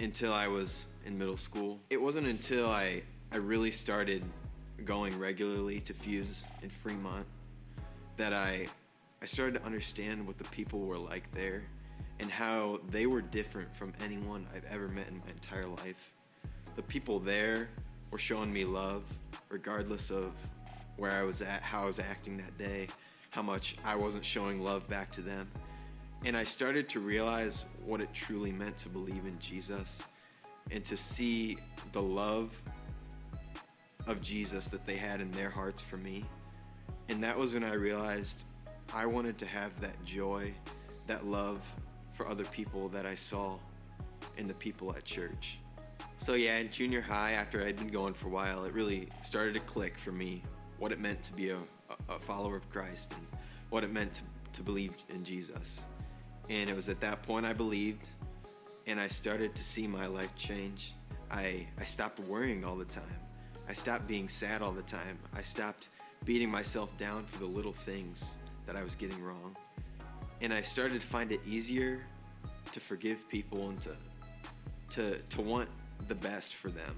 [0.00, 1.78] until I was in middle school.
[1.90, 4.22] It wasn't until I I really started
[4.84, 7.26] going regularly to Fuse in Fremont
[8.16, 8.66] that I
[9.22, 11.64] I started to understand what the people were like there
[12.20, 16.12] and how they were different from anyone I've ever met in my entire life.
[16.76, 17.68] The people there
[18.10, 19.02] were showing me love
[19.48, 20.32] regardless of
[20.96, 22.88] where I was at, how I was acting that day,
[23.30, 25.46] how much I wasn't showing love back to them.
[26.24, 30.02] And I started to realize what it truly meant to believe in Jesus
[30.70, 31.58] and to see
[31.92, 32.56] the love
[34.06, 36.24] of Jesus that they had in their hearts for me.
[37.08, 38.44] And that was when I realized
[38.92, 40.52] I wanted to have that joy,
[41.06, 41.62] that love
[42.12, 43.58] for other people that I saw
[44.36, 45.58] in the people at church.
[46.18, 49.54] So, yeah, in junior high, after I'd been going for a while, it really started
[49.54, 50.42] to click for me
[50.78, 51.58] what it meant to be a,
[52.08, 53.26] a follower of Christ and
[53.70, 54.22] what it meant to,
[54.54, 55.80] to believe in Jesus.
[56.48, 58.08] And it was at that point I believed,
[58.86, 60.94] and I started to see my life change.
[61.30, 63.02] I, I stopped worrying all the time.
[63.68, 65.18] I stopped being sad all the time.
[65.34, 65.88] I stopped
[66.24, 69.56] beating myself down for the little things that I was getting wrong.
[70.40, 72.06] And I started to find it easier
[72.72, 73.96] to forgive people and to
[74.90, 75.68] to to want
[76.08, 76.94] the best for them.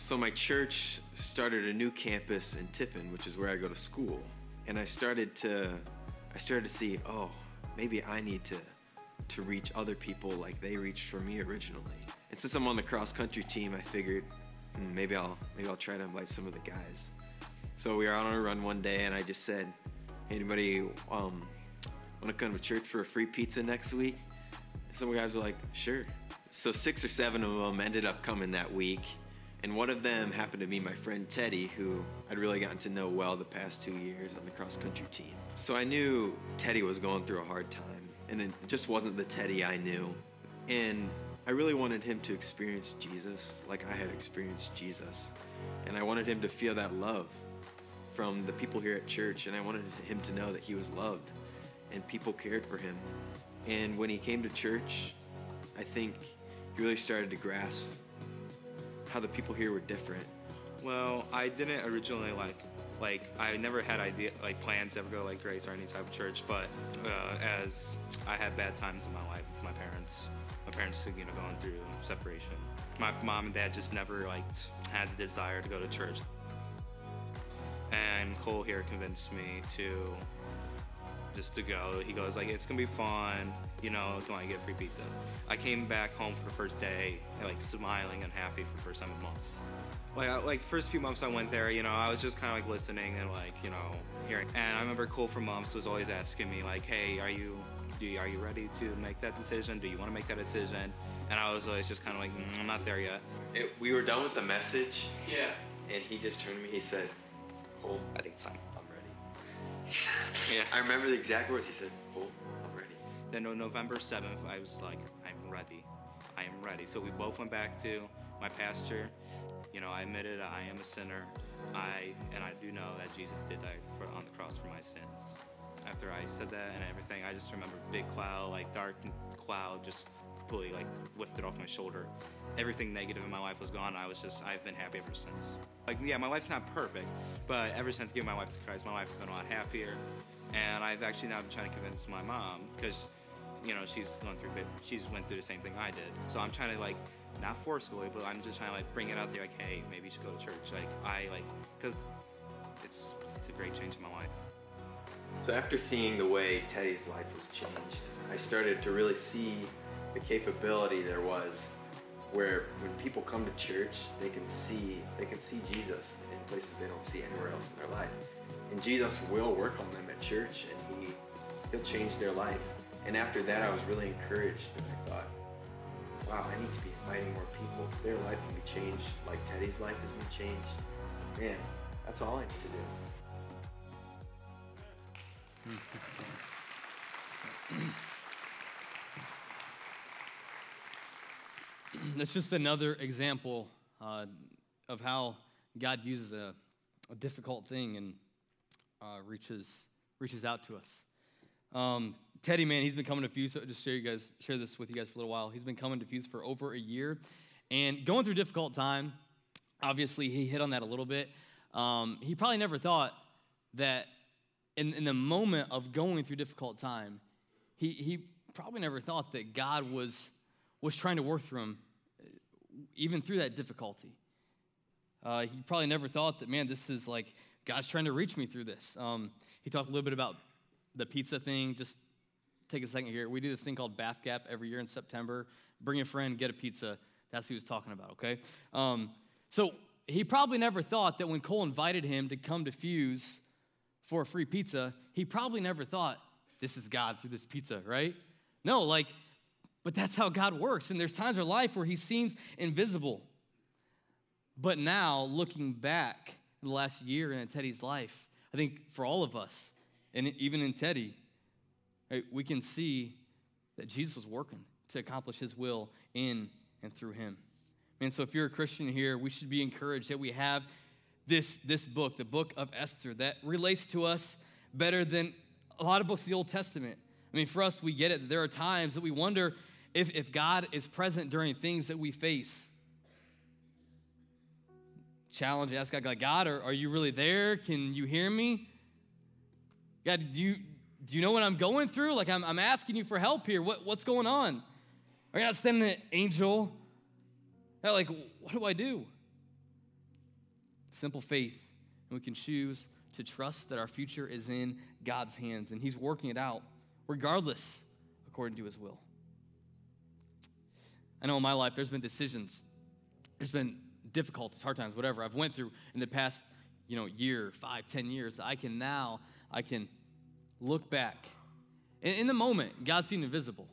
[0.00, 3.76] So my church started a new campus in Tiffin, which is where I go to
[3.76, 4.18] school.
[4.66, 5.68] And I started to
[6.34, 7.30] I started to see, oh,
[7.76, 8.56] maybe I need to
[9.28, 12.00] to reach other people like they reached for me originally.
[12.30, 14.24] And since I'm on the cross country team, I figured
[14.74, 17.10] Hmm, maybe I'll maybe I'll try to invite some of the guys.
[17.76, 19.66] So we were out on a run one day, and I just said,
[20.28, 21.42] hey, "Anybody um,
[22.20, 24.16] want to come to church for a free pizza next week?"
[24.88, 26.06] And some of the guys were like, "Sure."
[26.52, 29.02] So six or seven of them ended up coming that week,
[29.62, 32.88] and one of them happened to be my friend Teddy, who I'd really gotten to
[32.88, 35.34] know well the past two years on the cross country team.
[35.54, 39.24] So I knew Teddy was going through a hard time, and it just wasn't the
[39.24, 40.14] Teddy I knew.
[40.68, 41.10] And
[41.46, 45.30] I really wanted him to experience Jesus like I had experienced Jesus.
[45.86, 47.26] And I wanted him to feel that love
[48.12, 49.46] from the people here at church.
[49.46, 51.32] And I wanted him to know that he was loved
[51.92, 52.96] and people cared for him.
[53.66, 55.14] And when he came to church,
[55.78, 56.14] I think
[56.76, 57.86] he really started to grasp
[59.12, 60.24] how the people here were different.
[60.82, 62.56] Well, I didn't originally like
[63.00, 66.02] like I never had idea like plans to ever go like Grace or any type
[66.02, 66.66] of church, but
[67.04, 67.88] uh, as
[68.26, 70.28] I had bad times in my life with my parents,
[70.64, 72.56] my parents you know going through separation.
[72.98, 74.44] My mom and dad just never like
[74.90, 76.20] had the desire to go to church.
[77.92, 80.14] And Cole here convinced me to
[81.34, 82.00] just to go.
[82.06, 85.02] He goes like, it's gonna be fun, you know, can I get free pizza?
[85.48, 89.00] I came back home for the first day, like smiling and happy for the first
[89.00, 89.58] time in months.
[90.16, 92.36] Like, I, like the first few months I went there, you know, I was just
[92.38, 93.92] kind of like listening and like, you know,
[94.28, 94.48] hearing.
[94.54, 97.56] And I remember Cole for Months was always asking me like, hey, are you,
[98.00, 99.78] do you, are you ready to make that decision?
[99.78, 100.92] Do you want to make that decision?
[101.30, 103.20] And I was always just kind of like, mm, I'm not there yet.
[103.54, 105.46] It, we were done with the message, Yeah.
[105.94, 106.68] and he just turned to me.
[106.70, 107.08] He said,
[107.82, 108.58] "Cole, I think it's time.
[109.86, 110.62] Yeah.
[110.72, 111.90] I remember the exact words he said.
[112.14, 112.30] Cole,
[112.64, 112.94] I'm ready.
[113.30, 115.84] Then on November 7th, I was like, I'm ready.
[116.36, 116.86] I am ready.
[116.86, 118.02] So we both went back to
[118.40, 119.08] my pastor.
[119.72, 121.26] You know, I admitted I am a sinner.
[121.74, 124.80] I and I do know that Jesus did die for, on the cross for my
[124.80, 125.04] sins.
[125.86, 128.96] After I said that and everything, I just remember big cloud, like dark
[129.36, 130.08] cloud, just
[130.50, 130.86] completely like
[131.16, 132.06] lifted off my shoulder.
[132.58, 133.94] Everything negative in my life was gone.
[133.94, 135.56] I was just, I've been happy ever since.
[135.86, 137.06] Like, yeah, my life's not perfect,
[137.46, 139.94] but ever since giving my life to Christ, my life's been a lot happier.
[140.52, 143.06] And I've actually now been trying to convince my mom because,
[143.64, 146.10] you know, she's gone through, bit, she's went through the same thing I did.
[146.28, 146.96] So I'm trying to like,
[147.40, 150.06] not forcefully, but I'm just trying to like bring it out there, like, hey, maybe
[150.06, 150.72] you should go to church.
[150.74, 151.44] Like, I like,
[151.78, 152.04] because
[152.84, 154.34] it's it's a great change in my life.
[155.38, 159.54] So after seeing the way Teddy's life was changed, I started to really see
[160.14, 161.68] the capability there was
[162.32, 166.70] where when people come to church, they can see they can see Jesus in places
[166.80, 168.10] they don't see anywhere else in their life.
[168.70, 171.12] And Jesus will work on them at church and he
[171.70, 172.72] he'll change their life.
[173.06, 175.28] And after that I was really encouraged and I thought,
[176.28, 177.88] wow, I need to be inviting more people.
[178.04, 180.68] Their life can be changed like Teddy's life has been changed.
[181.38, 181.56] Man,
[182.06, 182.78] that's all I need to do.
[187.70, 187.90] Hmm.
[192.16, 193.68] That's just another example
[194.00, 194.26] uh,
[194.88, 195.36] of how
[195.78, 196.54] God uses a,
[197.10, 198.14] a difficult thing and
[199.02, 199.86] uh, reaches
[200.18, 201.02] reaches out to us.
[201.72, 203.54] Um, Teddy, man, he's been coming to Fuse.
[203.66, 205.50] Just share you guys share this with you guys for a little while.
[205.50, 207.18] He's been coming to Fuse for over a year,
[207.70, 209.12] and going through a difficult time.
[209.82, 211.30] Obviously, he hit on that a little bit.
[211.72, 213.14] Um, he probably never thought
[213.74, 214.06] that
[214.76, 217.20] in, in the moment of going through difficult time,
[217.76, 218.18] he, he
[218.52, 220.28] probably never thought that God was
[220.82, 221.78] was trying to work through him,
[222.96, 224.12] even through that difficulty.
[225.22, 227.34] Uh, he probably never thought that, man, this is like
[227.66, 228.96] God's trying to reach me through this.
[228.98, 229.30] Um,
[229.62, 230.36] he talked a little bit about
[230.96, 231.74] the pizza thing.
[231.74, 231.98] Just
[232.70, 233.28] take a second here.
[233.28, 235.46] We do this thing called Bath Gap every year in September.
[235.80, 236.98] Bring a friend, get a pizza.
[237.30, 238.40] That's what he was talking about, okay?
[238.72, 239.10] Um,
[239.50, 239.72] so
[240.06, 243.40] he probably never thought that when Cole invited him to come to Fuse
[244.06, 246.18] for a free pizza, he probably never thought,
[246.60, 248.14] this is God through this pizza, right?
[248.64, 249.06] No, like,
[249.84, 250.90] but that's how God works.
[250.90, 253.22] And there's times in life where he seems invisible.
[254.56, 259.22] But now, looking back in the last year in Teddy's life, I think for all
[259.22, 259.70] of us,
[260.12, 261.14] and even in Teddy,
[262.10, 263.16] right, we can see
[263.78, 266.50] that Jesus was working to accomplish his will in
[266.82, 267.38] and through him.
[268.00, 270.64] And so if you're a Christian here, we should be encouraged that we have
[271.26, 274.36] this, this book, the book of Esther, that relates to us
[274.74, 275.32] better than
[275.78, 276.98] a lot of books of the Old Testament.
[277.32, 278.28] I mean, for us, we get it.
[278.28, 279.54] There are times that we wonder
[279.94, 282.66] if, if God is present during things that we face.
[285.32, 287.56] Challenge, ask God, like, God, are, are you really there?
[287.56, 288.68] Can you hear me?
[290.04, 290.56] God, do you,
[291.06, 292.14] do you know what I'm going through?
[292.14, 293.62] Like, I'm, I'm asking you for help here.
[293.62, 294.62] What, what's going on?
[295.32, 296.72] Are you not sending an angel?
[297.82, 298.08] Like,
[298.40, 299.06] what do I do?
[300.90, 301.58] Simple faith.
[302.10, 305.96] And we can choose to trust that our future is in God's hands and He's
[305.96, 306.62] working it out,
[307.06, 307.78] regardless,
[308.26, 308.98] according to His will.
[311.22, 312.62] I know in my life there's been decisions,
[313.38, 313.76] there's been
[314.12, 316.42] difficulties, hard times, whatever I've went through in the past,
[316.88, 318.40] you know, year, five, ten years.
[318.40, 319.88] I can now, I can
[320.60, 321.26] look back.
[322.02, 323.68] In, in the moment, God seemed invisible.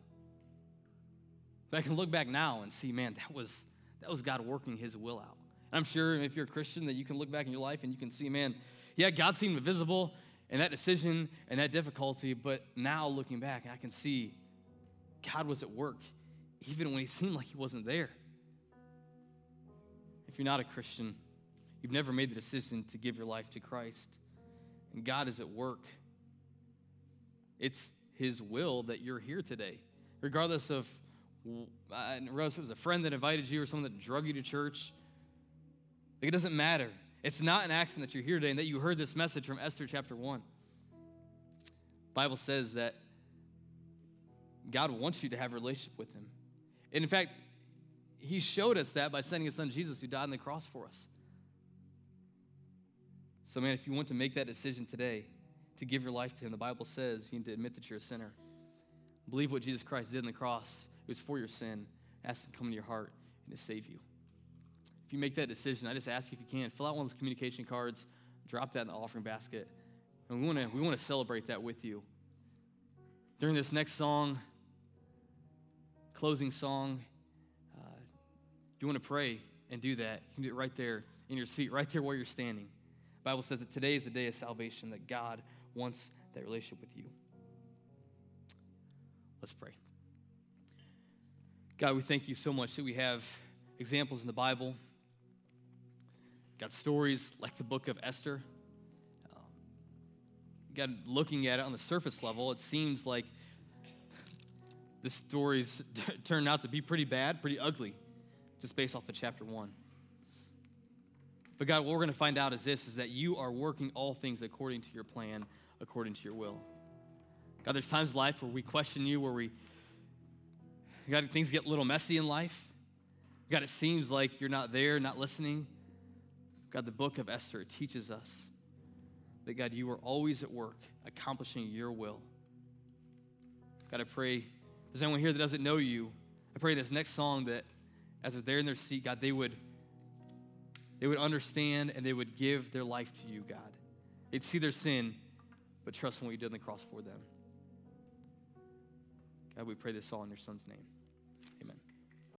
[1.69, 3.63] But I can look back now and see, man, that was
[4.01, 5.35] that was God working his will out.
[5.71, 7.83] And I'm sure if you're a Christian that you can look back in your life
[7.83, 8.55] and you can see, man,
[8.95, 10.13] yeah, God seemed invisible
[10.49, 14.33] in that decision and that difficulty, but now looking back, I can see
[15.33, 15.97] God was at work
[16.65, 18.09] even when he seemed like he wasn't there.
[20.27, 21.15] If you're not a Christian,
[21.81, 24.09] you've never made the decision to give your life to Christ,
[24.93, 25.79] and God is at work.
[27.59, 29.79] It's his will that you're here today,
[30.21, 30.87] regardless of
[31.45, 34.41] regardless if it was a friend that invited you or someone that drug you to
[34.41, 34.91] church.
[36.21, 36.89] It doesn't matter.
[37.23, 39.59] It's not an accident that you're here today and that you heard this message from
[39.59, 40.41] Esther chapter 1.
[42.13, 42.95] Bible says that
[44.69, 46.25] God wants you to have a relationship with him.
[46.93, 47.37] And in fact,
[48.19, 50.85] he showed us that by sending his son Jesus who died on the cross for
[50.85, 51.05] us.
[53.45, 55.25] So man, if you want to make that decision today
[55.79, 57.99] to give your life to him, the Bible says you need to admit that you're
[57.99, 58.33] a sinner.
[59.29, 60.87] Believe what Jesus Christ did on the cross.
[61.07, 61.85] It was for your sin.
[62.25, 63.11] Ask him to come into your heart
[63.45, 63.99] and to save you.
[65.05, 67.05] If you make that decision, I just ask you if you can, fill out one
[67.05, 68.05] of those communication cards,
[68.49, 69.67] drop that in the offering basket.
[70.29, 72.03] And we want to we want to celebrate that with you.
[73.39, 74.39] During this next song,
[76.17, 77.03] closing song,
[77.77, 77.99] uh,
[78.79, 79.39] you want to pray
[79.71, 82.15] and do that, you can do it right there in your seat, right there where
[82.15, 82.65] you're standing.
[83.23, 85.41] The Bible says that today is the day of salvation, that God
[85.75, 87.05] wants that relationship with you.
[89.41, 89.71] Let's pray.
[91.77, 93.23] God, we thank you so much that we have
[93.79, 94.73] examples in the Bible
[96.59, 98.41] Got stories like the book of Esther.
[99.35, 99.41] Um,
[100.75, 103.25] God, looking at it on the surface level, it seems like
[105.07, 105.81] the stories
[106.25, 107.93] turned out to be pretty bad, pretty ugly,
[108.61, 109.71] just based off of chapter one.
[111.57, 113.91] But God, what we're going to find out is this: is that you are working
[113.95, 115.45] all things according to your plan,
[115.79, 116.61] according to your will.
[117.63, 119.49] God, there's times in life where we question you, where we,
[121.09, 122.67] God, things get a little messy in life.
[123.49, 125.67] God, it seems like you're not there, not listening.
[126.69, 128.41] God, the book of Esther teaches us
[129.45, 132.19] that, God, you are always at work accomplishing your will.
[133.89, 134.43] God, I pray,
[134.91, 136.11] there's anyone here that doesn't know you,
[136.55, 137.63] I pray this next song that
[138.23, 139.55] as they're in their seat, God, they would,
[140.99, 143.59] they would understand and they would give their life to you, God.
[144.31, 145.15] They'd see their sin,
[145.85, 147.19] but trust in what you did on the cross for them.
[149.55, 150.85] God, we pray this all in your son's name.